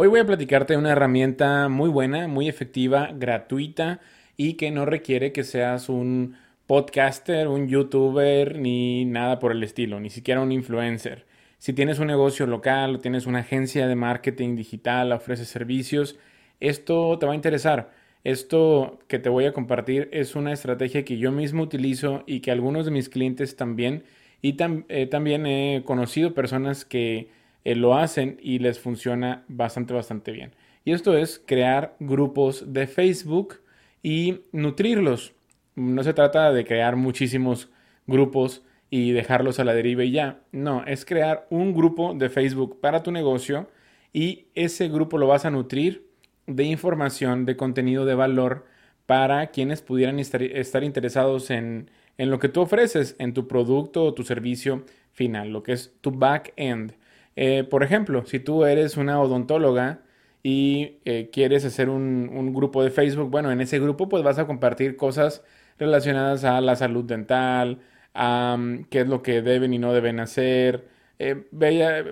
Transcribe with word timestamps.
Hoy 0.00 0.06
voy 0.06 0.20
a 0.20 0.26
platicarte 0.26 0.74
de 0.74 0.78
una 0.78 0.92
herramienta 0.92 1.68
muy 1.68 1.90
buena, 1.90 2.28
muy 2.28 2.48
efectiva, 2.48 3.10
gratuita 3.12 3.98
y 4.36 4.52
que 4.54 4.70
no 4.70 4.84
requiere 4.84 5.32
que 5.32 5.42
seas 5.42 5.88
un 5.88 6.36
podcaster, 6.68 7.48
un 7.48 7.66
youtuber 7.66 8.60
ni 8.60 9.04
nada 9.06 9.40
por 9.40 9.50
el 9.50 9.60
estilo, 9.64 9.98
ni 9.98 10.08
siquiera 10.08 10.40
un 10.40 10.52
influencer. 10.52 11.26
Si 11.58 11.72
tienes 11.72 11.98
un 11.98 12.06
negocio 12.06 12.46
local 12.46 12.94
o 12.94 12.98
tienes 13.00 13.26
una 13.26 13.40
agencia 13.40 13.88
de 13.88 13.96
marketing 13.96 14.54
digital, 14.54 15.10
ofreces 15.10 15.48
servicios, 15.48 16.16
esto 16.60 17.18
te 17.18 17.26
va 17.26 17.32
a 17.32 17.34
interesar. 17.34 17.90
Esto 18.22 19.00
que 19.08 19.18
te 19.18 19.30
voy 19.30 19.46
a 19.46 19.52
compartir 19.52 20.10
es 20.12 20.36
una 20.36 20.52
estrategia 20.52 21.04
que 21.04 21.18
yo 21.18 21.32
mismo 21.32 21.64
utilizo 21.64 22.22
y 22.24 22.38
que 22.38 22.52
algunos 22.52 22.84
de 22.84 22.92
mis 22.92 23.08
clientes 23.08 23.56
también 23.56 24.04
y 24.42 24.56
eh, 24.60 25.06
también 25.06 25.44
he 25.44 25.82
conocido 25.84 26.34
personas 26.34 26.84
que 26.84 27.36
eh, 27.64 27.74
lo 27.74 27.96
hacen 27.96 28.38
y 28.42 28.58
les 28.58 28.78
funciona 28.78 29.44
bastante, 29.48 29.94
bastante 29.94 30.32
bien. 30.32 30.54
Y 30.84 30.92
esto 30.92 31.16
es 31.16 31.42
crear 31.44 31.96
grupos 32.00 32.72
de 32.72 32.86
Facebook 32.86 33.60
y 34.02 34.40
nutrirlos. 34.52 35.34
No 35.74 36.02
se 36.02 36.14
trata 36.14 36.52
de 36.52 36.64
crear 36.64 36.96
muchísimos 36.96 37.70
grupos 38.06 38.62
y 38.90 39.12
dejarlos 39.12 39.58
a 39.60 39.64
la 39.64 39.74
deriva 39.74 40.04
y 40.04 40.12
ya. 40.12 40.40
No, 40.52 40.84
es 40.86 41.04
crear 41.04 41.46
un 41.50 41.74
grupo 41.74 42.14
de 42.14 42.30
Facebook 42.30 42.80
para 42.80 43.02
tu 43.02 43.12
negocio 43.12 43.68
y 44.12 44.46
ese 44.54 44.88
grupo 44.88 45.18
lo 45.18 45.26
vas 45.26 45.44
a 45.44 45.50
nutrir 45.50 46.08
de 46.46 46.64
información, 46.64 47.44
de 47.44 47.56
contenido 47.56 48.06
de 48.06 48.14
valor 48.14 48.64
para 49.06 49.48
quienes 49.48 49.82
pudieran 49.82 50.18
estar 50.18 50.84
interesados 50.84 51.50
en, 51.50 51.90
en 52.18 52.30
lo 52.30 52.38
que 52.38 52.48
tú 52.48 52.60
ofreces, 52.60 53.16
en 53.18 53.32
tu 53.32 53.46
producto 53.46 54.04
o 54.04 54.14
tu 54.14 54.22
servicio 54.24 54.84
final, 55.12 55.50
lo 55.50 55.62
que 55.62 55.72
es 55.72 55.94
tu 56.00 56.10
back-end. 56.10 56.94
Eh, 57.40 57.62
por 57.62 57.84
ejemplo, 57.84 58.26
si 58.26 58.40
tú 58.40 58.64
eres 58.64 58.96
una 58.96 59.20
odontóloga 59.20 60.00
y 60.42 60.98
eh, 61.04 61.30
quieres 61.32 61.64
hacer 61.64 61.88
un, 61.88 62.52
grupo 62.52 62.82
de 62.82 62.90
Facebook, 62.90 63.30
bueno, 63.30 63.52
en 63.52 63.60
ese 63.60 63.78
grupo 63.78 64.08
pues 64.08 64.24
vas 64.24 64.40
a 64.40 64.46
compartir 64.48 64.96
cosas 64.96 65.44
relacionadas 65.78 66.42
a 66.42 66.60
la 66.60 66.74
salud 66.74 67.04
dental, 67.04 67.78
a 68.12 68.56
mm, 68.58 68.86
qué 68.90 69.02
es 69.02 69.08
lo 69.08 69.22
que 69.22 69.40
deben 69.40 69.72
y 69.72 69.78
no 69.78 69.92
deben 69.92 70.18
hacer. 70.18 70.88
Eh, 71.20 71.44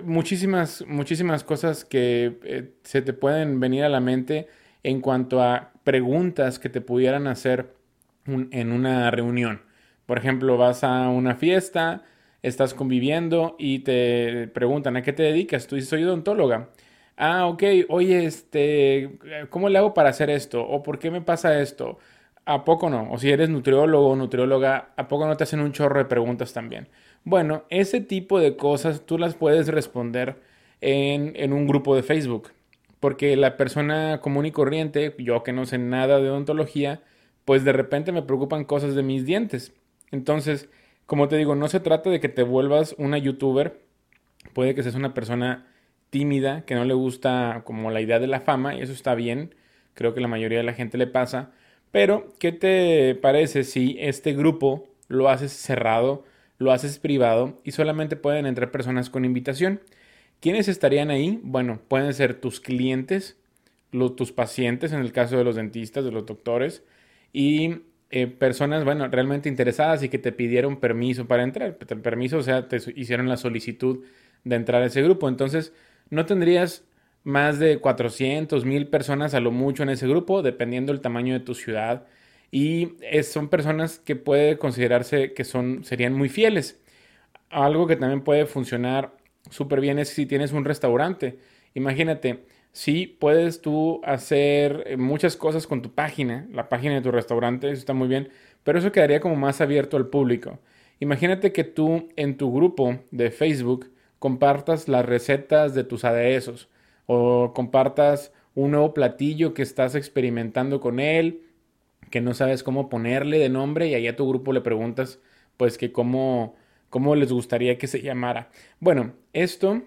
muchísimas, 0.05 0.85
muchísimas 0.87 1.43
cosas 1.43 1.83
que 1.83 2.71
se 2.83 3.01
te 3.01 3.11
pueden 3.11 3.59
venir 3.59 3.83
a 3.83 3.89
la 3.89 3.99
mente 3.99 4.47
en 4.83 5.01
cuanto 5.01 5.43
a 5.43 5.71
preguntas 5.83 6.57
que 6.57 6.69
te 6.69 6.79
pudieran 6.79 7.27
hacer 7.27 7.73
en 8.27 8.71
una 8.71 9.11
reunión. 9.11 9.61
Por 10.05 10.19
ejemplo, 10.19 10.57
vas 10.57 10.85
a 10.85 11.09
una 11.09 11.35
fiesta, 11.35 12.03
estás 12.41 12.73
conviviendo 12.73 13.55
y 13.59 13.79
te 13.79 14.47
preguntan 14.49 14.97
a 14.97 15.01
qué 15.03 15.13
te 15.13 15.23
dedicas. 15.23 15.67
Tú 15.67 15.75
dices, 15.75 15.89
soy 15.89 16.03
odontóloga. 16.03 16.69
Ah, 17.17 17.47
ok, 17.47 17.63
oye, 17.89 18.25
este, 18.25 19.17
¿cómo 19.49 19.69
le 19.69 19.77
hago 19.79 19.93
para 19.93 20.09
hacer 20.09 20.29
esto? 20.29 20.61
¿O 20.67 20.83
por 20.83 20.99
qué 20.99 21.09
me 21.11 21.21
pasa 21.21 21.59
esto? 21.61 21.97
¿A 22.45 22.63
poco 22.63 22.89
no? 22.89 23.11
O 23.11 23.17
si 23.17 23.29
eres 23.31 23.49
nutriólogo 23.49 24.09
o 24.09 24.15
nutrióloga, 24.15 24.93
¿a 24.95 25.07
poco 25.07 25.25
no 25.27 25.35
te 25.35 25.43
hacen 25.43 25.59
un 25.59 25.73
chorro 25.73 25.99
de 25.99 26.05
preguntas 26.05 26.53
también? 26.53 26.87
Bueno, 27.23 27.65
ese 27.69 28.01
tipo 28.01 28.39
de 28.39 28.55
cosas 28.55 29.05
tú 29.05 29.17
las 29.17 29.35
puedes 29.35 29.67
responder 29.67 30.39
en, 30.81 31.33
en 31.35 31.53
un 31.53 31.67
grupo 31.67 31.95
de 31.95 32.03
Facebook. 32.03 32.51
Porque 32.99 33.35
la 33.35 33.57
persona 33.57 34.21
común 34.21 34.45
y 34.45 34.51
corriente, 34.51 35.15
yo 35.19 35.43
que 35.43 35.53
no 35.53 35.65
sé 35.65 35.77
nada 35.77 36.19
de 36.19 36.29
odontología, 36.29 37.01
pues 37.45 37.63
de 37.63 37.73
repente 37.73 38.11
me 38.11 38.23
preocupan 38.23 38.65
cosas 38.65 38.95
de 38.95 39.03
mis 39.03 39.25
dientes. 39.25 39.73
Entonces, 40.11 40.69
como 41.07 41.27
te 41.29 41.37
digo, 41.37 41.55
no 41.55 41.67
se 41.69 41.79
trata 41.79 42.11
de 42.11 42.19
que 42.19 42.29
te 42.29 42.43
vuelvas 42.43 42.93
una 42.99 43.17
youtuber. 43.17 43.81
Puede 44.53 44.75
que 44.75 44.83
seas 44.83 44.95
una 44.95 45.13
persona 45.15 45.65
tímida, 46.09 46.65
que 46.65 46.75
no 46.75 46.85
le 46.85 46.93
gusta 46.93 47.63
como 47.65 47.91
la 47.91 48.01
idea 48.01 48.19
de 48.19 48.27
la 48.27 48.41
fama, 48.41 48.75
y 48.75 48.81
eso 48.81 48.93
está 48.93 49.15
bien. 49.15 49.55
Creo 49.95 50.13
que 50.13 50.21
la 50.21 50.27
mayoría 50.27 50.59
de 50.59 50.63
la 50.65 50.73
gente 50.73 50.97
le 50.97 51.07
pasa. 51.07 51.51
Pero, 51.91 52.27
¿qué 52.39 52.51
te 52.51 53.15
parece 53.15 53.63
si 53.63 53.95
este 53.99 54.33
grupo 54.33 54.87
lo 55.07 55.29
haces 55.29 55.53
cerrado, 55.53 56.25
lo 56.57 56.71
haces 56.71 56.99
privado 56.99 57.59
y 57.63 57.71
solamente 57.71 58.17
pueden 58.17 58.45
entrar 58.45 58.71
personas 58.71 59.09
con 59.09 59.25
invitación? 59.25 59.81
¿Quiénes 60.41 60.67
estarían 60.67 61.09
ahí? 61.09 61.39
Bueno, 61.41 61.79
pueden 61.87 62.13
ser 62.13 62.35
tus 62.39 62.59
clientes, 62.59 63.37
tus 63.91 64.31
pacientes, 64.33 64.91
en 64.91 64.99
el 64.99 65.13
caso 65.13 65.37
de 65.37 65.43
los 65.45 65.55
dentistas, 65.55 66.03
de 66.03 66.11
los 66.11 66.25
doctores, 66.25 66.83
y 67.33 67.83
eh, 68.09 68.27
personas, 68.27 68.85
bueno, 68.85 69.07
realmente 69.09 69.49
interesadas 69.49 70.03
y 70.03 70.09
que 70.09 70.17
te 70.19 70.31
pidieron 70.31 70.79
permiso 70.79 71.27
para 71.27 71.43
entrar. 71.43 71.77
El 71.89 72.01
permiso, 72.01 72.37
o 72.37 72.43
sea, 72.43 72.67
te 72.67 72.77
hicieron 72.95 73.27
la 73.29 73.37
solicitud 73.37 74.03
de 74.43 74.55
entrar 74.55 74.81
a 74.83 74.85
ese 74.87 75.01
grupo. 75.01 75.27
Entonces, 75.29 75.73
no 76.09 76.25
tendrías 76.25 76.85
más 77.23 77.59
de 77.59 77.79
400, 77.79 78.63
mil 78.65 78.87
personas 78.87 79.33
a 79.33 79.41
lo 79.41 79.51
mucho 79.51 79.83
en 79.83 79.89
ese 79.89 80.07
grupo, 80.07 80.41
dependiendo 80.41 80.93
del 80.93 81.01
tamaño 81.01 81.33
de 81.33 81.41
tu 81.41 81.55
ciudad. 81.55 82.07
Y 82.51 82.93
son 83.23 83.49
personas 83.49 83.99
que 83.99 84.15
puede 84.15 84.57
considerarse 84.57 85.33
que 85.33 85.43
son, 85.43 85.83
serían 85.83 86.13
muy 86.13 86.29
fieles. 86.29 86.79
Algo 87.49 87.87
que 87.87 87.97
también 87.97 88.23
puede 88.23 88.45
funcionar 88.45 89.17
súper 89.49 89.81
bien 89.81 89.99
es 89.99 90.09
si 90.09 90.25
tienes 90.25 90.53
un 90.53 90.65
restaurante. 90.65 91.39
Imagínate, 91.73 92.45
sí 92.77 93.07
puedes 93.07 93.61
tú 93.61 94.01
hacer 94.03 94.83
eh, 94.85 94.97
muchas 94.97 95.35
cosas 95.35 95.65
con 95.65 95.81
tu 95.81 95.95
página, 95.95 96.47
la 96.51 96.69
página 96.69 96.93
de 96.93 97.01
tu 97.01 97.09
restaurante, 97.11 97.71
eso 97.71 97.79
está 97.79 97.93
muy 97.93 98.07
bien, 98.07 98.29
pero 98.63 98.77
eso 98.77 98.91
quedaría 98.91 99.19
como 99.19 99.35
más 99.35 99.61
abierto 99.61 99.97
al 99.97 100.09
público. 100.09 100.59
Imagínate 100.99 101.51
que 101.51 101.63
tú 101.63 102.07
en 102.15 102.37
tu 102.37 102.53
grupo 102.53 102.99
de 103.09 103.31
Facebook 103.31 103.91
compartas 104.19 104.87
las 104.87 105.03
recetas 105.05 105.73
de 105.73 105.85
tus 105.85 106.03
aderezos 106.05 106.69
o 107.07 107.51
compartas 107.55 108.31
un 108.53 108.71
nuevo 108.71 108.93
platillo 108.93 109.55
que 109.55 109.63
estás 109.63 109.95
experimentando 109.95 110.79
con 110.79 110.99
él, 110.99 111.41
que 112.11 112.21
no 112.21 112.35
sabes 112.35 112.61
cómo 112.61 112.89
ponerle 112.89 113.39
de 113.39 113.49
nombre 113.49 113.87
y 113.87 113.95
ahí 113.95 114.07
a 114.07 114.15
tu 114.15 114.29
grupo 114.29 114.53
le 114.53 114.61
preguntas 114.61 115.19
pues 115.57 115.79
que 115.79 115.91
cómo, 115.91 116.55
cómo 116.91 117.15
les 117.15 117.31
gustaría 117.31 117.79
que 117.79 117.87
se 117.87 118.03
llamara. 118.03 118.51
Bueno, 118.79 119.13
esto 119.33 119.81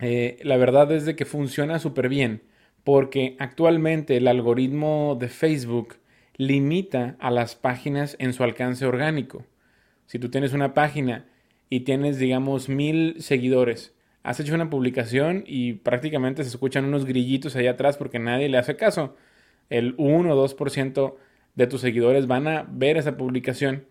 eh, 0.00 0.38
la 0.42 0.56
verdad 0.56 0.92
es 0.92 1.04
de 1.04 1.16
que 1.16 1.24
funciona 1.24 1.78
súper 1.78 2.08
bien 2.08 2.42
porque 2.88 3.36
actualmente 3.38 4.16
el 4.16 4.28
algoritmo 4.28 5.14
de 5.20 5.28
Facebook 5.28 5.96
limita 6.38 7.16
a 7.18 7.30
las 7.30 7.54
páginas 7.54 8.16
en 8.18 8.32
su 8.32 8.44
alcance 8.44 8.86
orgánico. 8.86 9.44
Si 10.06 10.18
tú 10.18 10.30
tienes 10.30 10.54
una 10.54 10.72
página 10.72 11.26
y 11.68 11.80
tienes, 11.80 12.18
digamos, 12.18 12.70
mil 12.70 13.16
seguidores, 13.18 13.94
has 14.22 14.40
hecho 14.40 14.54
una 14.54 14.70
publicación 14.70 15.44
y 15.46 15.74
prácticamente 15.74 16.42
se 16.44 16.48
escuchan 16.48 16.86
unos 16.86 17.04
grillitos 17.04 17.56
allá 17.56 17.72
atrás 17.72 17.98
porque 17.98 18.18
nadie 18.18 18.48
le 18.48 18.56
hace 18.56 18.76
caso. 18.76 19.16
El 19.68 19.94
1 19.98 20.34
o 20.34 20.48
2% 20.48 21.14
de 21.56 21.66
tus 21.66 21.82
seguidores 21.82 22.26
van 22.26 22.48
a 22.48 22.66
ver 22.70 22.96
esa 22.96 23.18
publicación. 23.18 23.84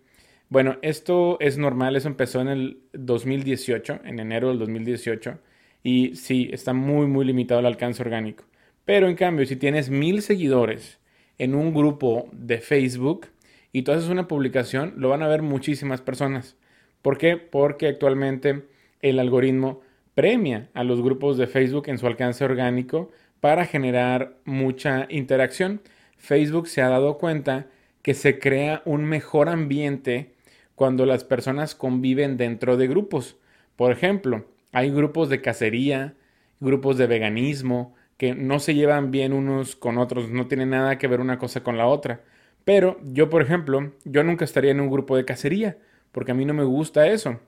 Bueno, 0.48 0.78
esto 0.82 1.36
es 1.38 1.56
normal, 1.56 1.94
eso 1.94 2.08
empezó 2.08 2.40
en 2.40 2.48
el 2.48 2.80
2018, 2.94 4.00
en 4.04 4.18
enero 4.18 4.48
del 4.48 4.58
2018 4.58 5.38
y 5.82 6.16
sí, 6.16 6.50
está 6.52 6.72
muy, 6.72 7.06
muy 7.06 7.24
limitado 7.24 7.60
el 7.60 7.66
alcance 7.66 8.02
orgánico. 8.02 8.44
Pero 8.84 9.08
en 9.08 9.16
cambio, 9.16 9.46
si 9.46 9.56
tienes 9.56 9.90
mil 9.90 10.22
seguidores 10.22 10.98
en 11.38 11.54
un 11.54 11.74
grupo 11.74 12.28
de 12.32 12.58
Facebook 12.58 13.28
y 13.72 13.82
tú 13.82 13.92
haces 13.92 14.08
una 14.08 14.28
publicación, 14.28 14.94
lo 14.96 15.08
van 15.08 15.22
a 15.22 15.28
ver 15.28 15.42
muchísimas 15.42 16.00
personas. 16.00 16.56
¿Por 17.02 17.18
qué? 17.18 17.36
Porque 17.36 17.86
actualmente 17.86 18.64
el 19.00 19.18
algoritmo 19.18 19.82
premia 20.14 20.68
a 20.74 20.84
los 20.84 21.00
grupos 21.00 21.38
de 21.38 21.46
Facebook 21.46 21.88
en 21.88 21.98
su 21.98 22.06
alcance 22.06 22.44
orgánico 22.44 23.10
para 23.40 23.66
generar 23.66 24.36
mucha 24.44 25.06
interacción. 25.10 25.80
Facebook 26.16 26.66
se 26.66 26.82
ha 26.82 26.88
dado 26.88 27.18
cuenta 27.18 27.66
que 28.02 28.14
se 28.14 28.38
crea 28.38 28.82
un 28.84 29.04
mejor 29.04 29.48
ambiente 29.48 30.34
cuando 30.74 31.06
las 31.06 31.24
personas 31.24 31.74
conviven 31.74 32.36
dentro 32.36 32.76
de 32.76 32.88
grupos. 32.88 33.36
Por 33.76 33.92
ejemplo, 33.92 34.44
hay 34.72 34.90
grupos 34.90 35.28
de 35.28 35.40
cacería, 35.40 36.14
grupos 36.60 36.98
de 36.98 37.06
veganismo, 37.06 37.94
que 38.16 38.34
no 38.34 38.58
se 38.58 38.74
llevan 38.74 39.10
bien 39.10 39.32
unos 39.32 39.76
con 39.76 39.98
otros, 39.98 40.30
no 40.30 40.48
tienen 40.48 40.70
nada 40.70 40.98
que 40.98 41.06
ver 41.06 41.20
una 41.20 41.38
cosa 41.38 41.62
con 41.62 41.78
la 41.78 41.86
otra. 41.86 42.22
Pero 42.64 42.98
yo, 43.04 43.30
por 43.30 43.42
ejemplo, 43.42 43.92
yo 44.04 44.24
nunca 44.24 44.44
estaría 44.44 44.72
en 44.72 44.80
un 44.80 44.90
grupo 44.90 45.16
de 45.16 45.24
cacería, 45.24 45.78
porque 46.12 46.32
a 46.32 46.34
mí 46.34 46.44
no 46.44 46.54
me 46.54 46.64
gusta 46.64 47.06
eso. 47.06 47.40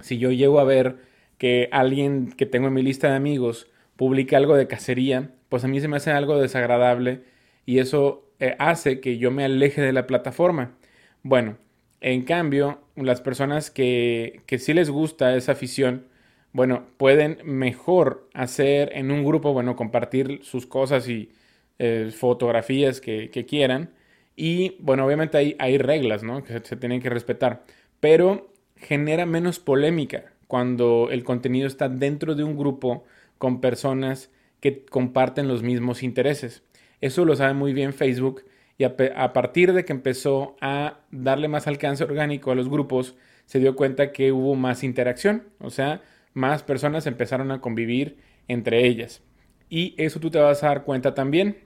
Si 0.00 0.18
yo 0.18 0.30
llego 0.30 0.60
a 0.60 0.64
ver 0.64 0.98
que 1.38 1.68
alguien 1.72 2.32
que 2.32 2.46
tengo 2.46 2.68
en 2.68 2.74
mi 2.74 2.82
lista 2.82 3.08
de 3.08 3.16
amigos 3.16 3.70
publica 3.96 4.36
algo 4.36 4.54
de 4.56 4.68
cacería, 4.68 5.30
pues 5.48 5.64
a 5.64 5.68
mí 5.68 5.80
se 5.80 5.88
me 5.88 5.96
hace 5.96 6.10
algo 6.10 6.38
desagradable 6.40 7.22
y 7.66 7.78
eso 7.78 8.30
eh, 8.38 8.56
hace 8.58 9.00
que 9.00 9.18
yo 9.18 9.30
me 9.30 9.44
aleje 9.44 9.80
de 9.80 9.92
la 9.92 10.06
plataforma. 10.06 10.76
Bueno, 11.22 11.56
en 12.00 12.22
cambio, 12.22 12.80
las 12.96 13.20
personas 13.20 13.70
que, 13.70 14.42
que 14.46 14.58
sí 14.58 14.74
les 14.74 14.90
gusta 14.90 15.36
esa 15.36 15.52
afición, 15.52 16.06
bueno, 16.52 16.84
pueden 16.98 17.38
mejor 17.44 18.28
hacer 18.34 18.92
en 18.94 19.10
un 19.10 19.24
grupo, 19.24 19.52
bueno, 19.52 19.74
compartir 19.74 20.40
sus 20.42 20.66
cosas 20.66 21.08
y 21.08 21.30
eh, 21.78 22.10
fotografías 22.14 23.00
que, 23.00 23.46
quieran. 23.48 23.90
Y 24.36 24.76
bueno, 24.80 25.06
obviamente 25.06 25.38
hay, 25.38 25.56
hay 25.58 25.78
reglas, 25.78 26.22
¿no? 26.22 26.44
Que 26.44 26.60
se, 26.60 26.76
tienen 26.76 27.00
que 27.00 27.10
respetar. 27.10 27.64
Pero 28.00 28.52
genera 28.76 29.26
menos 29.26 29.58
polémica 29.58 30.32
cuando 30.46 31.08
el 31.10 31.24
contenido 31.24 31.66
está 31.66 31.88
dentro 31.88 32.34
de 32.34 32.44
un 32.44 32.56
grupo 32.56 33.04
con 33.38 33.60
personas 33.60 34.30
que 34.60 34.84
comparten 34.84 35.48
los 35.48 35.62
mismos 35.62 36.02
intereses. 36.02 36.62
Eso 37.00 37.24
lo 37.24 37.34
sabe 37.34 37.54
muy 37.54 37.72
bien 37.72 37.94
Facebook 37.94 38.44
y 38.76 38.84
a, 38.84 38.94
a, 39.16 39.32
partir 39.32 39.72
de 39.72 39.84
que 39.84 39.92
empezó 39.92 40.56
a 40.60 41.00
darle 41.10 41.48
más 41.48 41.66
alcance 41.66 42.04
orgánico 42.04 42.50
a 42.50 42.54
los 42.54 42.68
grupos, 42.68 43.16
se 43.46 43.58
dio 43.58 43.74
cuenta 43.76 44.12
que 44.12 44.32
hubo 44.32 44.54
más 44.54 44.84
interacción, 44.84 45.44
o 45.58 45.70
sea, 45.70 46.02
más 46.34 46.62
personas 46.62 47.06
empezaron 47.06 47.50
a 47.50 47.60
convivir 47.60 48.18
entre 48.48 48.86
ellas. 48.86 49.22
Y 49.68 49.94
eso 49.96 50.20
tú 50.20 50.30
te 50.30 50.38
vas 50.38 50.62
a 50.62 50.68
dar 50.68 50.84
cuenta 50.84 51.14
también, 51.14 51.58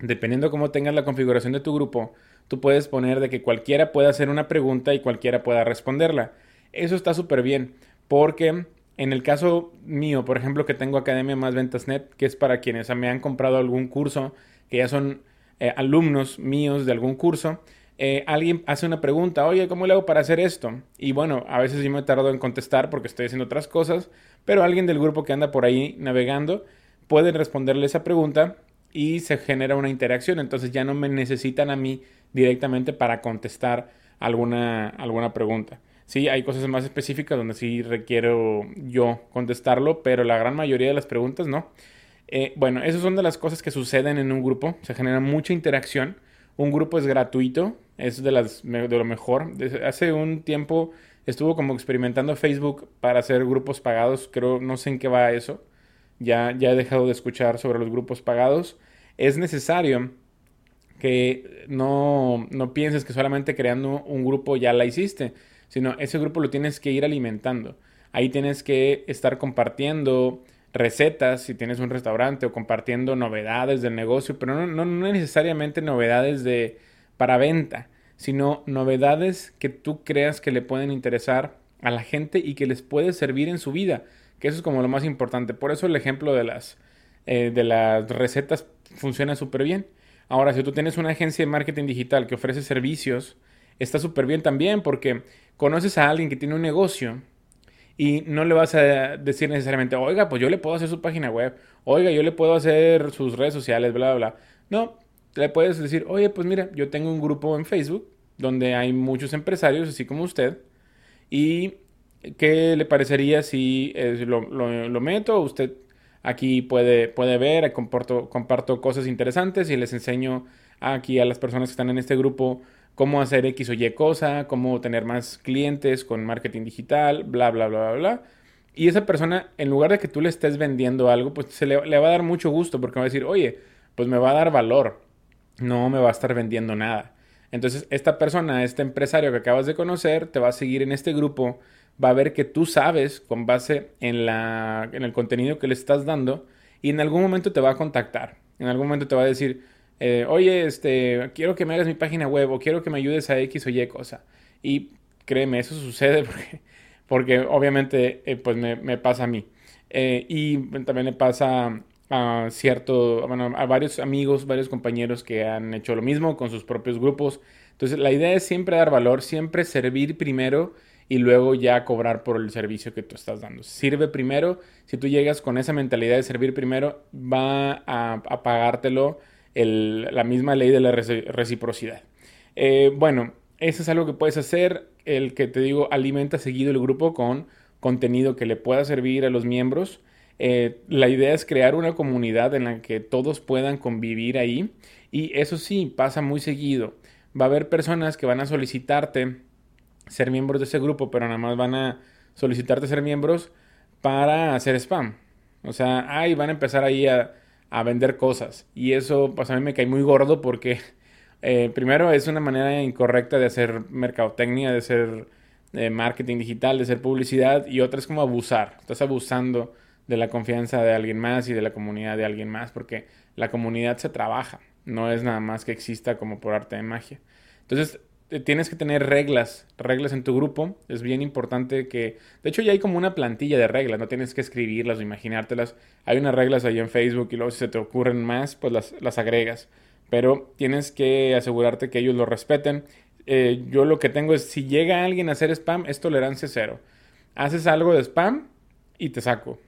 dependiendo 0.00 0.50
cómo 0.50 0.70
tengas 0.70 0.94
la 0.94 1.04
configuración 1.04 1.52
de 1.52 1.60
tu 1.60 1.74
grupo, 1.74 2.12
tú 2.46 2.60
puedes 2.60 2.88
poner 2.88 3.20
de 3.20 3.30
que 3.30 3.42
cualquiera 3.42 3.92
pueda 3.92 4.10
hacer 4.10 4.28
una 4.28 4.48
pregunta 4.48 4.94
y 4.94 5.00
cualquiera 5.00 5.42
pueda 5.42 5.64
responderla. 5.64 6.32
Eso 6.72 6.94
está 6.94 7.14
súper 7.14 7.42
bien, 7.42 7.74
porque 8.06 8.66
en 8.96 9.12
el 9.12 9.22
caso 9.22 9.72
mío, 9.84 10.24
por 10.24 10.36
ejemplo, 10.36 10.66
que 10.66 10.74
tengo 10.74 10.98
Academia 10.98 11.36
Más 11.36 11.54
Ventas 11.54 11.88
Net, 11.88 12.10
que 12.16 12.26
es 12.26 12.36
para 12.36 12.60
quienes 12.60 12.94
me 12.94 13.08
han 13.08 13.20
comprado 13.20 13.56
algún 13.56 13.88
curso, 13.88 14.34
que 14.68 14.78
ya 14.78 14.88
son 14.88 15.22
eh, 15.60 15.72
alumnos 15.76 16.38
míos 16.38 16.84
de 16.84 16.92
algún 16.92 17.14
curso, 17.14 17.62
eh, 17.98 18.22
alguien 18.28 18.62
hace 18.66 18.86
una 18.86 19.00
pregunta, 19.00 19.46
oye, 19.46 19.66
¿cómo 19.66 19.86
le 19.86 19.92
hago 19.92 20.06
para 20.06 20.20
hacer 20.20 20.38
esto? 20.38 20.82
Y 20.98 21.12
bueno, 21.12 21.44
a 21.48 21.58
veces 21.58 21.82
yo 21.82 21.90
me 21.90 22.02
tardo 22.02 22.30
en 22.30 22.38
contestar 22.38 22.90
porque 22.90 23.08
estoy 23.08 23.26
haciendo 23.26 23.46
otras 23.46 23.66
cosas, 23.66 24.08
pero 24.44 24.62
alguien 24.62 24.86
del 24.86 25.00
grupo 25.00 25.24
que 25.24 25.32
anda 25.32 25.50
por 25.50 25.64
ahí 25.64 25.96
navegando 25.98 26.64
puede 27.08 27.32
responderle 27.32 27.86
esa 27.86 28.04
pregunta 28.04 28.56
y 28.92 29.20
se 29.20 29.36
genera 29.36 29.74
una 29.74 29.88
interacción. 29.88 30.38
Entonces 30.38 30.70
ya 30.70 30.84
no 30.84 30.94
me 30.94 31.08
necesitan 31.08 31.70
a 31.70 31.76
mí 31.76 32.02
directamente 32.32 32.92
para 32.92 33.20
contestar 33.20 33.90
alguna, 34.20 34.88
alguna 34.90 35.34
pregunta. 35.34 35.80
Sí, 36.06 36.28
hay 36.28 36.42
cosas 36.42 36.66
más 36.68 36.84
específicas 36.84 37.36
donde 37.36 37.54
sí 37.54 37.82
requiero 37.82 38.62
yo 38.76 39.22
contestarlo, 39.32 40.02
pero 40.02 40.24
la 40.24 40.38
gran 40.38 40.54
mayoría 40.54 40.88
de 40.88 40.94
las 40.94 41.06
preguntas 41.06 41.46
no. 41.48 41.68
Eh, 42.28 42.52
bueno, 42.56 42.82
esas 42.82 43.02
son 43.02 43.16
de 43.16 43.22
las 43.22 43.38
cosas 43.38 43.62
que 43.62 43.70
suceden 43.70 44.18
en 44.18 44.32
un 44.32 44.42
grupo. 44.42 44.76
Se 44.82 44.94
genera 44.94 45.20
mucha 45.20 45.52
interacción. 45.52 46.16
Un 46.56 46.70
grupo 46.72 46.98
es 46.98 47.06
gratuito, 47.06 47.76
es 47.98 48.22
de, 48.22 48.30
las, 48.30 48.62
de 48.62 48.88
lo 48.88 49.04
mejor. 49.04 49.52
hace 49.84 50.12
un 50.12 50.42
tiempo 50.42 50.92
estuvo 51.26 51.56
como 51.56 51.74
experimentando 51.74 52.36
Facebook 52.36 52.88
para 53.00 53.18
hacer 53.18 53.44
grupos 53.44 53.80
pagados. 53.80 54.30
Creo, 54.32 54.60
no 54.60 54.76
sé 54.76 54.90
en 54.90 54.98
qué 54.98 55.08
va 55.08 55.32
eso. 55.32 55.62
Ya, 56.20 56.54
ya 56.56 56.70
he 56.70 56.76
dejado 56.76 57.06
de 57.06 57.12
escuchar 57.12 57.58
sobre 57.58 57.78
los 57.80 57.90
grupos 57.90 58.22
pagados. 58.22 58.78
Es 59.18 59.36
necesario 59.36 60.12
que 61.00 61.66
no, 61.68 62.46
no 62.50 62.72
pienses 62.72 63.04
que 63.04 63.12
solamente 63.12 63.54
creando 63.54 64.02
un 64.04 64.24
grupo 64.24 64.56
ya 64.56 64.72
la 64.72 64.84
hiciste, 64.84 65.34
sino 65.68 65.96
ese 65.98 66.18
grupo 66.18 66.40
lo 66.40 66.50
tienes 66.50 66.80
que 66.80 66.92
ir 66.92 67.04
alimentando. 67.04 67.76
Ahí 68.12 68.30
tienes 68.30 68.62
que 68.62 69.04
estar 69.08 69.38
compartiendo 69.38 70.42
recetas 70.72 71.42
si 71.42 71.54
tienes 71.54 71.80
un 71.80 71.90
restaurante 71.90 72.46
o 72.46 72.52
compartiendo 72.52 73.16
novedades 73.16 73.82
del 73.82 73.94
negocio, 73.94 74.38
pero 74.38 74.54
no, 74.54 74.66
no, 74.66 74.84
no 74.84 75.12
necesariamente 75.12 75.82
novedades 75.82 76.44
de, 76.44 76.78
para 77.18 77.36
venta, 77.36 77.88
sino 78.16 78.62
novedades 78.66 79.54
que 79.58 79.68
tú 79.68 80.02
creas 80.02 80.40
que 80.40 80.50
le 80.50 80.62
pueden 80.62 80.90
interesar 80.90 81.58
a 81.82 81.90
la 81.90 82.02
gente 82.02 82.38
y 82.38 82.54
que 82.54 82.66
les 82.66 82.80
puede 82.80 83.12
servir 83.12 83.48
en 83.48 83.58
su 83.58 83.70
vida, 83.72 84.04
que 84.40 84.48
eso 84.48 84.56
es 84.56 84.62
como 84.62 84.80
lo 84.80 84.88
más 84.88 85.04
importante. 85.04 85.52
Por 85.52 85.70
eso 85.70 85.86
el 85.86 85.96
ejemplo 85.96 86.34
de 86.34 86.44
las, 86.44 86.78
eh, 87.26 87.50
de 87.54 87.64
las 87.64 88.08
recetas 88.08 88.66
funciona 88.96 89.36
súper 89.36 89.62
bien. 89.64 89.86
Ahora, 90.28 90.52
si 90.54 90.62
tú 90.62 90.72
tienes 90.72 90.96
una 90.96 91.10
agencia 91.10 91.44
de 91.44 91.50
marketing 91.50 91.86
digital 91.86 92.26
que 92.26 92.34
ofrece 92.36 92.62
servicios, 92.62 93.36
está 93.78 93.98
súper 93.98 94.26
bien 94.26 94.42
también 94.42 94.82
porque 94.82 95.22
conoces 95.56 95.98
a 95.98 96.08
alguien 96.08 96.28
que 96.28 96.36
tiene 96.36 96.54
un 96.54 96.62
negocio 96.62 97.22
y 97.96 98.22
no 98.22 98.44
le 98.44 98.54
vas 98.54 98.74
a 98.74 99.16
decir 99.16 99.48
necesariamente, 99.50 99.96
oiga, 99.96 100.28
pues 100.28 100.40
yo 100.40 100.48
le 100.50 100.58
puedo 100.58 100.76
hacer 100.76 100.88
su 100.88 101.00
página 101.00 101.30
web, 101.30 101.56
oiga, 101.84 102.10
yo 102.10 102.22
le 102.22 102.32
puedo 102.32 102.54
hacer 102.54 103.10
sus 103.10 103.36
redes 103.36 103.54
sociales, 103.54 103.92
bla, 103.92 104.14
bla, 104.14 104.30
bla. 104.30 104.36
No, 104.70 104.98
le 105.34 105.48
puedes 105.48 105.78
decir, 105.78 106.04
oye, 106.08 106.30
pues 106.30 106.46
mira, 106.46 106.70
yo 106.74 106.90
tengo 106.90 107.10
un 107.10 107.20
grupo 107.20 107.56
en 107.56 107.64
Facebook 107.64 108.08
donde 108.38 108.74
hay 108.74 108.92
muchos 108.92 109.32
empresarios, 109.32 109.88
así 109.88 110.04
como 110.06 110.22
usted, 110.22 110.58
y 111.30 111.74
¿qué 112.36 112.76
le 112.76 112.84
parecería 112.84 113.42
si 113.42 113.92
eh, 113.96 114.24
lo, 114.26 114.40
lo, 114.40 115.00
meto? 115.00 115.40
Usted 115.40 115.72
aquí 116.22 116.62
puede, 116.62 117.08
puede 117.08 117.38
ver, 117.38 117.72
comparto, 117.72 118.28
comparto 118.28 118.80
cosas 118.80 119.06
interesantes 119.06 119.70
y 119.70 119.76
les 119.76 119.92
enseño 119.92 120.46
aquí 120.80 121.18
a 121.18 121.24
las 121.24 121.38
personas 121.38 121.68
que 121.68 121.72
están 121.72 121.90
en 121.90 121.98
este 121.98 122.16
grupo 122.16 122.62
cómo 122.94 123.20
hacer 123.22 123.46
X 123.46 123.70
o 123.70 123.72
Y 123.74 123.90
cosa, 123.92 124.48
cómo 124.48 124.80
tener 124.80 125.04
más 125.04 125.38
clientes 125.38 126.04
con 126.04 126.24
marketing 126.24 126.64
digital, 126.64 127.24
bla, 127.24 127.50
bla, 127.50 127.68
bla, 127.68 127.92
bla, 127.92 127.92
bla. 127.92 128.22
Y 128.74 128.88
esa 128.88 129.06
persona, 129.06 129.50
en 129.58 129.70
lugar 129.70 129.90
de 129.92 129.98
que 129.98 130.08
tú 130.08 130.20
le 130.20 130.28
estés 130.28 130.58
vendiendo 130.58 131.10
algo, 131.10 131.34
pues 131.34 131.48
se 131.48 131.66
le, 131.66 131.84
le 131.86 131.98
va 131.98 132.08
a 132.08 132.10
dar 132.10 132.22
mucho 132.22 132.50
gusto 132.50 132.80
porque 132.80 132.98
va 132.98 133.04
a 133.04 133.10
decir, 133.10 133.24
oye, 133.24 133.58
pues 133.94 134.08
me 134.08 134.18
va 134.18 134.30
a 134.30 134.34
dar 134.34 134.52
valor, 134.52 135.00
no 135.60 135.90
me 135.90 135.98
va 135.98 136.08
a 136.08 136.12
estar 136.12 136.34
vendiendo 136.34 136.76
nada. 136.76 137.14
Entonces, 137.50 137.86
esta 137.90 138.18
persona, 138.18 138.64
este 138.64 138.82
empresario 138.82 139.30
que 139.30 139.38
acabas 139.38 139.66
de 139.66 139.74
conocer, 139.74 140.26
te 140.26 140.38
va 140.38 140.48
a 140.48 140.52
seguir 140.52 140.82
en 140.82 140.92
este 140.92 141.12
grupo, 141.12 141.60
va 142.02 142.10
a 142.10 142.12
ver 142.12 142.32
que 142.32 142.44
tú 142.44 142.66
sabes 142.66 143.20
con 143.20 143.46
base 143.46 143.90
en, 144.00 144.26
la, 144.26 144.88
en 144.92 145.02
el 145.02 145.12
contenido 145.12 145.58
que 145.58 145.66
le 145.66 145.74
estás 145.74 146.04
dando 146.04 146.46
y 146.82 146.90
en 146.90 147.00
algún 147.00 147.22
momento 147.22 147.52
te 147.52 147.60
va 147.60 147.70
a 147.70 147.76
contactar. 147.76 148.36
En 148.58 148.66
algún 148.68 148.86
momento 148.86 149.08
te 149.08 149.16
va 149.16 149.22
a 149.22 149.26
decir, 149.26 149.64
eh, 150.00 150.26
oye, 150.28 150.66
este, 150.66 151.30
quiero 151.34 151.54
que 151.54 151.64
me 151.64 151.74
hagas 151.74 151.86
mi 151.86 151.94
página 151.94 152.28
web 152.28 152.50
o 152.50 152.58
quiero 152.58 152.82
que 152.82 152.90
me 152.90 152.98
ayudes 152.98 153.30
a 153.30 153.38
X 153.40 153.66
o 153.66 153.70
Y 153.70 153.86
cosa. 153.88 154.24
Y 154.62 154.90
créeme, 155.24 155.58
eso 155.58 155.74
sucede 155.74 156.24
porque, 156.24 156.60
porque 157.06 157.40
obviamente 157.40 158.22
eh, 158.26 158.36
pues 158.36 158.56
me, 158.56 158.98
pasa 158.98 159.24
a 159.24 159.26
mí. 159.26 159.46
Eh, 159.90 160.26
y 160.28 160.58
también 160.84 161.06
le 161.06 161.12
pasa 161.12 161.82
a 162.10 162.48
cierto, 162.50 163.26
bueno, 163.28 163.52
a 163.56 163.66
varios 163.66 163.98
amigos, 163.98 164.46
varios 164.46 164.68
compañeros 164.68 165.22
que 165.22 165.44
han 165.44 165.74
hecho 165.74 165.94
lo 165.94 166.02
mismo 166.02 166.36
con 166.36 166.50
sus 166.50 166.64
propios 166.64 166.98
grupos. 166.98 167.40
Entonces 167.72 167.98
la 167.98 168.10
idea 168.10 168.32
es 168.32 168.44
siempre 168.44 168.76
dar 168.76 168.90
valor, 168.90 169.22
siempre 169.22 169.64
servir 169.64 170.16
primero 170.16 170.74
y 171.08 171.18
luego 171.18 171.54
ya 171.54 171.84
cobrar 171.84 172.22
por 172.22 172.36
el 172.36 172.50
servicio 172.50 172.94
que 172.94 173.02
tú 173.02 173.14
estás 173.14 173.40
dando. 173.40 173.62
Sirve 173.62 174.08
primero, 174.08 174.60
si 174.84 174.96
tú 174.96 175.06
llegas 175.08 175.40
con 175.40 175.58
esa 175.58 175.72
mentalidad 175.72 176.16
de 176.16 176.22
servir 176.22 176.54
primero, 176.54 177.02
va 177.14 177.82
a, 177.86 178.42
pagártelo 178.42 179.18
la 179.54 180.24
misma 180.24 180.54
ley 180.54 180.70
de 180.70 180.80
la 180.80 180.92
reciprocidad. 180.92 182.02
Eh, 182.56 182.92
bueno, 182.94 183.32
eso 183.58 183.82
es 183.82 183.88
algo 183.88 184.06
que 184.06 184.12
puedes 184.12 184.36
hacer, 184.36 184.88
el 185.04 185.34
que 185.34 185.46
te 185.48 185.60
digo, 185.60 185.88
alimenta 185.90 186.38
seguido 186.38 186.70
el 186.70 186.78
grupo 186.78 187.14
con 187.14 187.46
contenido 187.80 188.36
que 188.36 188.46
le 188.46 188.56
pueda 188.56 188.84
servir 188.84 189.24
a 189.24 189.30
los 189.30 189.44
miembros 189.44 190.00
eh, 190.38 190.82
la 190.88 191.08
idea 191.08 191.34
es 191.34 191.44
crear 191.44 191.74
una 191.74 191.94
comunidad 191.94 192.54
en 192.54 192.64
la 192.64 192.80
que 192.82 193.00
todos 193.00 193.40
puedan 193.40 193.76
convivir 193.78 194.38
ahí 194.38 194.70
y 195.10 195.38
eso 195.38 195.56
sí, 195.58 195.92
pasa 195.96 196.22
muy 196.22 196.40
seguido. 196.40 196.94
Va 197.38 197.46
a 197.46 197.48
haber 197.48 197.68
personas 197.68 198.16
que 198.16 198.26
van 198.26 198.40
a 198.40 198.46
solicitarte 198.46 199.38
ser 200.06 200.30
miembros 200.30 200.60
de 200.60 200.64
ese 200.66 200.78
grupo, 200.78 201.10
pero 201.10 201.26
nada 201.26 201.38
más 201.38 201.56
van 201.56 201.74
a 201.74 202.00
solicitarte 202.34 202.86
ser 202.86 203.02
miembros 203.02 203.52
para 204.00 204.54
hacer 204.54 204.76
spam. 204.76 205.16
O 205.64 205.72
sea, 205.72 206.20
ahí 206.20 206.34
van 206.34 206.50
a 206.50 206.52
empezar 206.52 206.84
ahí 206.84 207.06
a, 207.06 207.34
vender 207.84 208.16
cosas. 208.16 208.66
Y 208.74 208.92
eso, 208.94 209.34
pues 209.34 209.50
a 209.50 209.56
mí 209.56 209.60
me 209.60 209.74
cae 209.74 209.86
muy 209.86 210.02
gordo 210.02 210.40
porque, 210.40 210.80
eh, 211.42 211.70
primero, 211.74 212.12
es 212.12 212.28
una 212.28 212.40
manera 212.40 212.82
incorrecta 212.82 213.38
de 213.38 213.46
hacer 213.46 213.82
mercadotecnia, 213.90 214.72
de 214.72 214.78
hacer 214.78 215.28
eh, 215.72 215.90
marketing 215.90 216.38
digital, 216.38 216.78
de 216.78 216.84
hacer 216.84 217.02
publicidad. 217.02 217.66
Y 217.66 217.80
otra 217.80 218.00
es 218.00 218.06
como 218.06 218.22
abusar. 218.22 218.76
Estás 218.80 219.02
abusando 219.02 219.74
de 220.08 220.16
la 220.16 220.28
confianza 220.28 220.82
de 220.82 220.92
alguien 220.92 221.18
más 221.18 221.48
y 221.48 221.52
de 221.54 221.62
la 221.62 221.72
comunidad 221.72 222.16
de 222.16 222.24
alguien 222.24 222.48
más, 222.48 222.72
porque 222.72 223.06
la 223.36 223.50
comunidad 223.50 223.98
se 223.98 224.08
trabaja, 224.08 224.60
no 224.84 225.12
es 225.12 225.22
nada 225.22 225.38
más 225.38 225.64
que 225.64 225.72
exista 225.72 226.16
como 226.18 226.40
por 226.40 226.54
arte 226.54 226.76
de 226.76 226.82
magia. 226.82 227.20
Entonces, 227.60 228.00
tienes 228.44 228.68
que 228.68 228.76
tener 228.76 229.06
reglas, 229.06 229.66
reglas 229.76 230.12
en 230.12 230.22
tu 230.22 230.34
grupo. 230.36 230.76
Es 230.88 231.02
bien 231.02 231.22
importante 231.22 231.88
que, 231.88 232.18
de 232.42 232.50
hecho 232.50 232.62
ya 232.62 232.72
hay 232.72 232.78
como 232.78 232.98
una 232.98 233.14
plantilla 233.14 233.58
de 233.58 233.68
reglas, 233.68 233.98
no 233.98 234.08
tienes 234.08 234.34
que 234.34 234.40
escribirlas 234.40 234.98
o 234.98 235.02
imaginártelas. 235.02 235.74
Hay 236.04 236.18
unas 236.18 236.34
reglas 236.34 236.64
ahí 236.64 236.78
en 236.78 236.88
Facebook 236.88 237.28
y 237.32 237.36
luego 237.36 237.50
si 237.50 237.58
se 237.58 237.68
te 237.68 237.78
ocurren 237.78 238.24
más, 238.24 238.56
pues 238.56 238.72
las, 238.72 238.94
las 239.00 239.18
agregas. 239.18 239.68
Pero 240.10 240.52
tienes 240.56 240.90
que 240.90 241.34
asegurarte 241.34 241.90
que 241.90 241.98
ellos 241.98 242.14
lo 242.14 242.26
respeten. 242.26 242.84
Eh, 243.26 243.64
yo 243.70 243.84
lo 243.84 243.98
que 243.98 244.08
tengo 244.08 244.34
es, 244.34 244.44
si 244.48 244.64
llega 244.64 245.04
alguien 245.04 245.28
a 245.28 245.32
hacer 245.32 245.50
spam, 245.50 245.84
es 245.86 246.00
tolerancia 246.00 246.48
cero. 246.48 246.80
Haces 247.34 247.66
algo 247.66 247.94
de 247.94 248.00
spam 248.00 248.48
y 248.98 249.10
te 249.10 249.20
saco. 249.20 249.58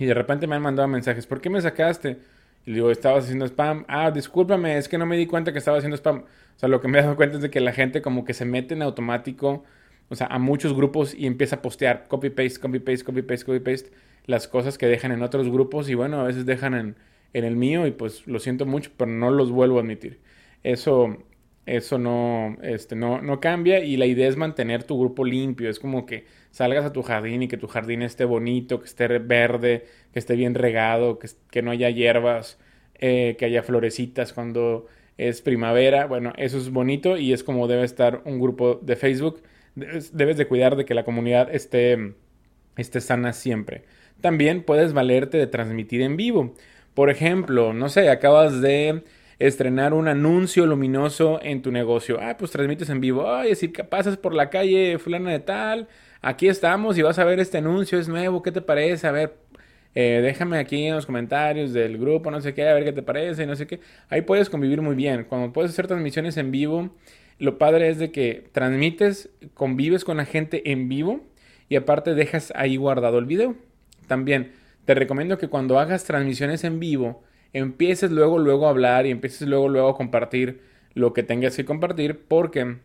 Y 0.00 0.06
de 0.06 0.14
repente 0.14 0.46
me 0.46 0.56
han 0.56 0.62
mandado 0.62 0.88
mensajes, 0.88 1.26
¿por 1.26 1.42
qué 1.42 1.50
me 1.50 1.60
sacaste? 1.60 2.20
Y 2.64 2.70
le 2.70 2.76
digo, 2.76 2.90
estabas 2.90 3.24
haciendo 3.24 3.44
spam. 3.46 3.84
Ah, 3.86 4.10
discúlpame, 4.10 4.78
es 4.78 4.88
que 4.88 4.96
no 4.96 5.04
me 5.04 5.16
di 5.18 5.26
cuenta 5.26 5.52
que 5.52 5.58
estaba 5.58 5.76
haciendo 5.76 5.96
spam. 5.96 6.20
O 6.56 6.58
sea, 6.58 6.70
lo 6.70 6.80
que 6.80 6.88
me 6.88 6.98
he 6.98 7.02
dado 7.02 7.16
cuenta 7.16 7.36
es 7.36 7.42
de 7.42 7.50
que 7.50 7.60
la 7.60 7.72
gente 7.72 8.00
como 8.00 8.24
que 8.24 8.32
se 8.32 8.46
mete 8.46 8.74
en 8.74 8.80
automático, 8.82 9.62
o 10.08 10.14
sea, 10.16 10.26
a 10.28 10.38
muchos 10.38 10.72
grupos 10.74 11.14
y 11.14 11.26
empieza 11.26 11.56
a 11.56 11.62
postear 11.62 12.08
copy 12.08 12.30
paste, 12.30 12.60
copy 12.60 12.78
paste, 12.78 13.04
copy 13.04 13.22
paste, 13.22 13.44
copy 13.44 13.60
paste, 13.60 13.90
las 14.26 14.48
cosas 14.48 14.78
que 14.78 14.86
dejan 14.86 15.12
en 15.12 15.22
otros 15.22 15.50
grupos 15.50 15.90
y 15.90 15.94
bueno, 15.94 16.20
a 16.20 16.24
veces 16.24 16.46
dejan 16.46 16.72
en, 16.74 16.96
en 17.34 17.44
el 17.44 17.56
mío 17.56 17.86
y 17.86 17.90
pues 17.90 18.26
lo 18.26 18.38
siento 18.38 18.64
mucho, 18.64 18.90
pero 18.96 19.10
no 19.10 19.30
los 19.30 19.50
vuelvo 19.50 19.78
a 19.78 19.82
admitir. 19.82 20.18
Eso 20.62 21.18
Eso 21.70 21.98
no, 21.98 22.56
este, 22.62 22.96
no, 22.96 23.22
no 23.22 23.38
cambia 23.38 23.78
y 23.78 23.96
la 23.96 24.06
idea 24.06 24.26
es 24.26 24.36
mantener 24.36 24.82
tu 24.82 24.98
grupo 24.98 25.24
limpio. 25.24 25.70
Es 25.70 25.78
como 25.78 26.04
que 26.04 26.24
salgas 26.50 26.84
a 26.84 26.92
tu 26.92 27.02
jardín 27.02 27.44
y 27.44 27.48
que 27.48 27.56
tu 27.56 27.68
jardín 27.68 28.02
esté 28.02 28.24
bonito, 28.24 28.80
que 28.80 28.86
esté 28.86 29.06
verde, 29.20 29.86
que 30.12 30.18
esté 30.18 30.34
bien 30.34 30.56
regado, 30.56 31.20
que, 31.20 31.28
que 31.48 31.62
no 31.62 31.70
haya 31.70 31.88
hierbas, 31.88 32.58
eh, 32.96 33.36
que 33.38 33.44
haya 33.44 33.62
florecitas 33.62 34.32
cuando 34.32 34.88
es 35.16 35.42
primavera. 35.42 36.06
Bueno, 36.06 36.32
eso 36.38 36.58
es 36.58 36.70
bonito 36.70 37.16
y 37.16 37.32
es 37.32 37.44
como 37.44 37.68
debe 37.68 37.84
estar 37.84 38.22
un 38.24 38.40
grupo 38.40 38.80
de 38.82 38.96
Facebook. 38.96 39.40
Debes 39.76 40.38
de 40.38 40.48
cuidar 40.48 40.74
de 40.74 40.84
que 40.84 40.94
la 40.94 41.04
comunidad 41.04 41.54
esté, 41.54 42.14
esté 42.78 43.00
sana 43.00 43.32
siempre. 43.32 43.84
También 44.20 44.64
puedes 44.64 44.92
valerte 44.92 45.38
de 45.38 45.46
transmitir 45.46 46.02
en 46.02 46.16
vivo. 46.16 46.52
Por 46.94 47.10
ejemplo, 47.10 47.72
no 47.72 47.88
sé, 47.88 48.08
acabas 48.08 48.60
de 48.60 49.04
estrenar 49.40 49.94
un 49.94 50.06
anuncio 50.06 50.66
luminoso 50.66 51.40
en 51.42 51.62
tu 51.62 51.72
negocio. 51.72 52.18
Ah, 52.20 52.36
pues 52.38 52.50
transmites 52.52 52.90
en 52.90 53.00
vivo. 53.00 53.32
Ay, 53.32 53.54
si 53.56 53.68
pasas 53.68 54.16
por 54.18 54.34
la 54.34 54.50
calle 54.50 54.98
fulana 54.98 55.30
de 55.30 55.40
tal, 55.40 55.88
aquí 56.20 56.46
estamos 56.46 56.98
y 56.98 57.02
vas 57.02 57.18
a 57.18 57.24
ver 57.24 57.40
este 57.40 57.58
anuncio, 57.58 57.98
es 57.98 58.06
nuevo, 58.06 58.42
¿qué 58.42 58.52
te 58.52 58.60
parece? 58.60 59.06
A 59.06 59.12
ver, 59.12 59.34
eh, 59.94 60.20
déjame 60.22 60.58
aquí 60.58 60.84
en 60.84 60.94
los 60.94 61.06
comentarios 61.06 61.72
del 61.72 61.96
grupo, 61.96 62.30
no 62.30 62.42
sé 62.42 62.52
qué, 62.52 62.68
a 62.68 62.74
ver 62.74 62.84
qué 62.84 62.92
te 62.92 63.02
parece, 63.02 63.46
no 63.46 63.56
sé 63.56 63.66
qué. 63.66 63.80
Ahí 64.10 64.20
puedes 64.20 64.50
convivir 64.50 64.82
muy 64.82 64.94
bien. 64.94 65.24
Cuando 65.24 65.52
puedes 65.54 65.70
hacer 65.70 65.86
transmisiones 65.86 66.36
en 66.36 66.50
vivo, 66.50 66.90
lo 67.38 67.56
padre 67.56 67.88
es 67.88 67.98
de 67.98 68.12
que 68.12 68.50
transmites, 68.52 69.30
convives 69.54 70.04
con 70.04 70.18
la 70.18 70.26
gente 70.26 70.70
en 70.70 70.90
vivo 70.90 71.22
y 71.70 71.76
aparte 71.76 72.14
dejas 72.14 72.52
ahí 72.54 72.76
guardado 72.76 73.18
el 73.18 73.24
video. 73.24 73.56
También 74.06 74.52
te 74.84 74.94
recomiendo 74.94 75.38
que 75.38 75.48
cuando 75.48 75.78
hagas 75.78 76.04
transmisiones 76.04 76.62
en 76.64 76.78
vivo, 76.78 77.22
empieces 77.52 78.10
luego, 78.10 78.38
luego 78.38 78.66
a 78.66 78.70
hablar 78.70 79.06
y 79.06 79.10
empieces 79.10 79.48
luego, 79.48 79.68
luego 79.68 79.90
a 79.90 79.96
compartir 79.96 80.60
lo 80.94 81.12
que 81.12 81.22
tengas 81.22 81.56
que 81.56 81.64
compartir 81.64 82.20
porque 82.26 82.78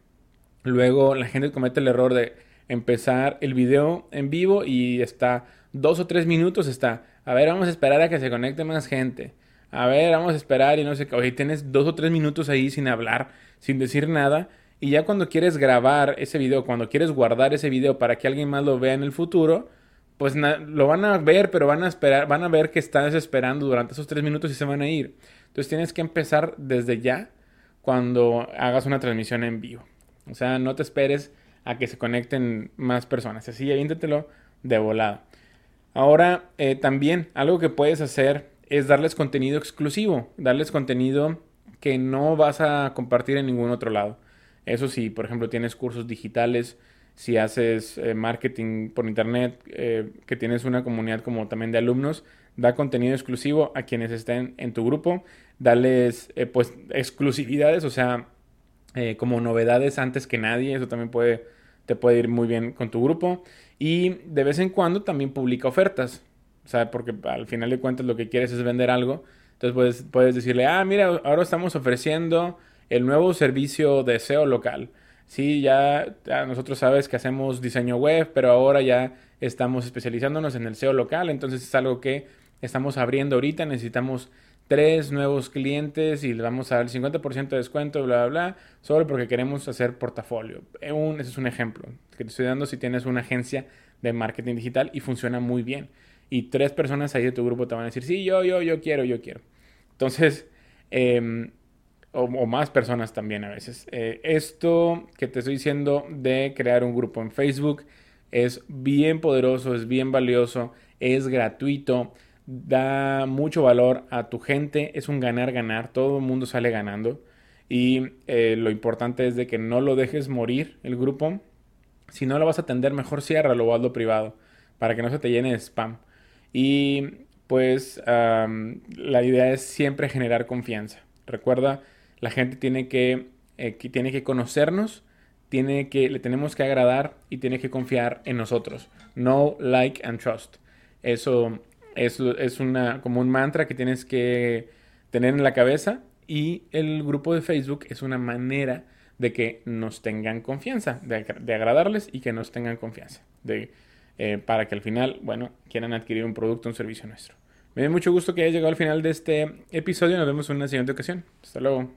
luego 0.63 1.15
la 1.15 1.27
gente 1.27 1.51
comete 1.51 1.79
el 1.79 1.87
error 1.87 2.13
de 2.13 2.33
empezar 2.67 3.37
el 3.41 3.53
video 3.53 4.07
en 4.11 4.29
vivo 4.29 4.63
y 4.65 5.01
está 5.01 5.45
dos 5.71 5.99
o 5.99 6.07
tres 6.07 6.25
minutos 6.25 6.67
está, 6.67 7.03
a 7.25 7.33
ver, 7.33 7.49
vamos 7.49 7.67
a 7.67 7.71
esperar 7.71 8.01
a 8.01 8.09
que 8.09 8.19
se 8.19 8.29
conecte 8.29 8.63
más 8.63 8.87
gente. 8.87 9.33
A 9.71 9.87
ver, 9.87 10.11
vamos 10.11 10.33
a 10.33 10.37
esperar 10.37 10.79
y 10.79 10.83
no 10.83 10.95
sé 10.95 11.07
qué. 11.07 11.15
Oye, 11.15 11.31
tienes 11.31 11.71
dos 11.71 11.87
o 11.87 11.95
tres 11.95 12.11
minutos 12.11 12.49
ahí 12.49 12.69
sin 12.69 12.87
hablar, 12.87 13.29
sin 13.59 13.79
decir 13.79 14.07
nada. 14.07 14.47
Y 14.79 14.91
ya 14.91 15.03
cuando 15.03 15.27
quieres 15.27 15.57
grabar 15.57 16.15
ese 16.17 16.37
video, 16.37 16.65
cuando 16.65 16.87
quieres 16.87 17.11
guardar 17.11 17.53
ese 17.53 17.69
video 17.69 17.97
para 17.97 18.17
que 18.17 18.27
alguien 18.27 18.49
más 18.49 18.63
lo 18.63 18.79
vea 18.79 18.93
en 18.93 19.03
el 19.03 19.11
futuro, 19.11 19.69
pues 20.17 20.35
lo 20.35 20.87
van 20.87 21.05
a 21.05 21.17
ver, 21.17 21.51
pero 21.51 21.67
van 21.67 21.83
a 21.83 21.87
esperar, 21.87 22.27
van 22.27 22.43
a 22.43 22.47
ver 22.47 22.71
que 22.71 22.79
estás 22.79 23.13
esperando 23.13 23.65
durante 23.65 23.93
esos 23.93 24.07
tres 24.07 24.23
minutos 24.23 24.51
y 24.51 24.53
se 24.53 24.65
van 24.65 24.81
a 24.81 24.89
ir. 24.89 25.15
Entonces 25.47 25.67
tienes 25.67 25.93
que 25.93 26.01
empezar 26.01 26.53
desde 26.57 26.99
ya 27.01 27.29
cuando 27.81 28.47
hagas 28.57 28.85
una 28.85 28.99
transmisión 28.99 29.43
en 29.43 29.61
vivo. 29.61 29.83
O 30.29 30.33
sea, 30.33 30.57
no 30.59 30.75
te 30.75 30.83
esperes 30.83 31.31
a 31.65 31.77
que 31.77 31.87
se 31.87 31.97
conecten 31.97 32.71
más 32.77 33.05
personas. 33.05 33.47
Así, 33.49 33.71
aviéntatelo 33.71 34.27
de 34.63 34.77
volada. 34.77 35.23
Ahora, 35.93 36.49
eh, 36.57 36.75
también 36.75 37.29
algo 37.33 37.59
que 37.59 37.69
puedes 37.69 38.01
hacer 38.01 38.49
es 38.67 38.87
darles 38.87 39.15
contenido 39.15 39.57
exclusivo, 39.57 40.33
darles 40.37 40.71
contenido 40.71 41.41
que 41.79 41.97
no 41.97 42.35
vas 42.35 42.61
a 42.61 42.93
compartir 42.95 43.37
en 43.37 43.45
ningún 43.45 43.69
otro 43.69 43.91
lado. 43.91 44.17
Eso 44.65 44.87
sí, 44.87 45.09
por 45.09 45.25
ejemplo, 45.25 45.49
tienes 45.49 45.75
cursos 45.75 46.07
digitales, 46.07 46.77
si 47.15 47.37
haces 47.37 47.97
eh, 47.97 48.13
marketing 48.13 48.89
por 48.89 49.07
internet, 49.07 49.59
eh, 49.67 50.11
que 50.25 50.35
tienes 50.35 50.65
una 50.65 50.83
comunidad 50.83 51.21
como 51.21 51.47
también 51.47 51.71
de 51.71 51.77
alumnos, 51.77 52.23
da 52.57 52.75
contenido 52.75 53.13
exclusivo 53.13 53.71
a 53.75 53.83
quienes 53.83 54.11
estén 54.11 54.53
en 54.57 54.73
tu 54.73 54.85
grupo, 54.85 55.23
dales 55.59 56.31
eh, 56.35 56.45
pues 56.45 56.73
exclusividades, 56.91 57.83
o 57.83 57.89
sea, 57.89 58.27
como 59.17 59.41
novedades 59.41 59.99
antes 59.99 60.25
que 60.25 60.37
nadie, 60.37 60.73
eso 60.73 60.87
también 60.87 61.09
puede, 61.09 61.43
te 61.85 61.97
puede 61.97 62.17
ir 62.19 62.29
muy 62.29 62.47
bien 62.47 62.71
con 62.71 62.91
tu 62.91 63.03
grupo. 63.03 63.43
Y 63.77 64.21
de 64.25 64.45
vez 64.45 64.57
en 64.59 64.69
cuando 64.69 65.03
también 65.03 65.31
publica 65.33 65.67
ofertas, 65.67 66.23
o 66.73 66.91
porque 66.91 67.13
al 67.23 67.45
final 67.45 67.69
de 67.69 67.79
cuentas 67.79 68.05
lo 68.05 68.15
que 68.15 68.29
quieres 68.29 68.53
es 68.53 68.63
vender 68.63 68.89
algo. 68.89 69.25
Entonces 69.51 69.73
puedes, 69.73 70.03
puedes 70.03 70.33
decirle, 70.33 70.65
ah, 70.65 70.85
mira, 70.85 71.07
ahora 71.25 71.43
estamos 71.43 71.75
ofreciendo 71.75 72.57
el 72.89 73.05
nuevo 73.05 73.33
servicio 73.33 74.03
de 74.03 74.19
SEO 74.19 74.45
local 74.45 74.89
sí, 75.25 75.61
ya, 75.61 76.15
nosotros 76.47 76.79
sabes 76.79 77.07
que 77.07 77.15
hacemos 77.15 77.61
diseño 77.61 77.97
web, 77.97 78.31
pero 78.33 78.51
ahora 78.51 78.81
ya 78.81 79.13
estamos 79.41 79.85
especializándonos 79.85 80.55
en 80.55 80.65
el 80.65 80.75
SEO 80.75 80.93
local, 80.93 81.29
entonces 81.29 81.63
es 81.63 81.75
algo 81.75 81.99
que 82.01 82.27
estamos 82.61 82.97
abriendo 82.97 83.35
ahorita, 83.35 83.65
necesitamos 83.65 84.31
tres 84.67 85.11
nuevos 85.11 85.49
clientes 85.49 86.23
y 86.23 86.33
le 86.33 86.41
vamos 86.41 86.71
a 86.71 86.75
dar 86.75 86.85
el 86.85 86.91
50% 86.91 87.49
de 87.49 87.57
descuento, 87.57 88.03
bla, 88.03 88.25
bla, 88.25 88.27
bla, 88.27 88.57
solo 88.81 89.05
porque 89.05 89.27
queremos 89.27 89.67
hacer 89.67 89.97
portafolio. 89.97 90.63
Eh, 90.81 90.91
un, 90.91 91.19
ese 91.19 91.29
es 91.29 91.37
un 91.37 91.47
ejemplo 91.47 91.87
que 92.17 92.23
te 92.23 92.29
estoy 92.29 92.45
dando 92.45 92.65
si 92.65 92.77
tienes 92.77 93.05
una 93.05 93.21
agencia 93.21 93.67
de 94.01 94.13
marketing 94.13 94.55
digital 94.55 94.89
y 94.93 95.01
funciona 95.01 95.39
muy 95.39 95.63
bien. 95.63 95.89
Y 96.29 96.43
tres 96.43 96.71
personas 96.71 97.13
ahí 97.13 97.23
de 97.23 97.31
tu 97.31 97.45
grupo 97.45 97.67
te 97.67 97.75
van 97.75 97.83
a 97.83 97.85
decir, 97.85 98.03
sí, 98.03 98.23
yo, 98.23 98.43
yo, 98.43 98.61
yo 98.61 98.81
quiero, 98.81 99.03
yo 99.03 99.21
quiero. 99.21 99.41
Entonces, 99.91 100.47
eh, 100.89 101.51
o, 102.15 102.45
más 102.45 102.69
personas 102.69 103.13
también 103.13 103.43
a 103.43 103.49
veces. 103.49 103.87
Eh, 103.91 104.21
esto 104.23 105.07
que 105.17 105.27
te 105.27 105.39
estoy 105.39 105.55
diciendo 105.55 106.05
de 106.09 106.53
crear 106.55 106.83
un 106.83 106.95
grupo 106.95 107.21
en 107.21 107.31
Facebook 107.31 107.85
es 108.31 108.63
bien 108.67 109.21
poderoso, 109.21 109.75
es 109.75 109.87
bien 109.87 110.11
valioso, 110.11 110.73
es 110.99 111.27
gratuito, 111.27 112.13
da 112.45 113.25
mucho 113.25 113.63
valor 113.63 114.03
a 114.09 114.29
tu 114.29 114.39
gente, 114.39 114.97
es 114.97 115.09
un 115.09 115.19
ganar-ganar, 115.19 115.89
todo 115.89 116.17
el 116.17 116.23
mundo 116.23 116.45
sale 116.45 116.69
ganando. 116.69 117.21
Y 117.67 118.13
eh, 118.27 118.55
lo 118.57 118.69
importante 118.69 119.27
es 119.27 119.35
de 119.35 119.47
que 119.47 119.57
no 119.57 119.81
lo 119.81 119.95
dejes 119.95 120.29
morir 120.29 120.79
el 120.83 120.95
grupo. 120.95 121.41
Si 122.09 122.25
no 122.25 122.39
lo 122.39 122.45
vas 122.45 122.59
a 122.59 122.63
atender, 122.63 122.93
mejor 122.93 123.21
ciérralo 123.21 123.65
o 123.65 123.75
hazlo 123.75 123.91
privado 123.93 124.37
para 124.77 124.95
que 124.95 125.01
no 125.01 125.09
se 125.09 125.19
te 125.19 125.31
llene 125.31 125.51
de 125.51 125.59
spam. 125.59 125.97
Y 126.53 127.25
pues 127.47 128.01
la 128.05 129.23
idea 129.23 129.51
es 129.51 129.61
siempre 129.61 130.09
generar 130.09 130.45
confianza. 130.45 131.01
Recuerda 131.25 131.81
la 132.19 132.31
gente 132.31 132.55
tiene 132.55 132.87
que, 132.87 133.27
eh, 133.57 133.71
tiene 133.71 134.11
que 134.11 134.23
conocernos, 134.23 135.03
tiene 135.49 135.89
que, 135.89 136.09
le 136.09 136.19
tenemos 136.19 136.55
que 136.55 136.63
agradar 136.63 137.15
y 137.29 137.37
tiene 137.37 137.59
que 137.59 137.69
confiar 137.69 138.21
en 138.25 138.37
nosotros. 138.37 138.89
No 139.15 139.55
like 139.59 140.05
and 140.05 140.19
trust. 140.19 140.57
Eso 141.03 141.59
es, 141.95 142.19
una, 142.59 143.01
como 143.01 143.21
un 143.21 143.29
mantra 143.29 143.67
que 143.67 143.75
tienes 143.75 144.05
que 144.05 144.69
tener 145.11 145.33
en 145.33 145.43
la 145.43 145.53
cabeza 145.53 146.01
y 146.27 146.63
el 146.71 147.03
grupo 147.03 147.33
de 147.33 147.41
Facebook 147.41 147.85
es 147.89 148.01
una 148.01 148.17
manera 148.17 148.83
de 149.17 149.31
que 149.31 149.61
nos 149.65 150.01
tengan 150.01 150.41
confianza, 150.41 150.99
de, 151.03 151.53
agradarles 151.53 152.09
y 152.11 152.19
que 152.19 152.33
nos 152.33 152.51
tengan 152.51 152.75
confianza, 152.75 153.21
de, 153.43 153.71
eh, 154.17 154.39
para 154.43 154.67
que 154.67 154.75
al 154.75 154.81
final, 154.81 155.19
bueno, 155.21 155.51
quieran 155.69 155.93
adquirir 155.93 156.25
un 156.25 156.33
producto 156.33 156.67
un 156.67 156.75
servicio 156.75 157.07
nuestro. 157.07 157.35
Me 157.75 157.83
da 157.83 157.89
mucho 157.89 158.11
gusto 158.11 158.33
que 158.33 158.41
hayas 158.41 158.53
llegado 158.53 158.69
al 158.69 158.77
final 158.77 159.01
de 159.01 159.09
este 159.09 159.51
episodio. 159.69 160.17
Nos 160.17 160.25
vemos 160.25 160.49
en 160.49 160.55
una 160.55 160.67
siguiente 160.69 160.93
ocasión. 160.93 161.25
Hasta 161.43 161.59
luego. 161.59 161.89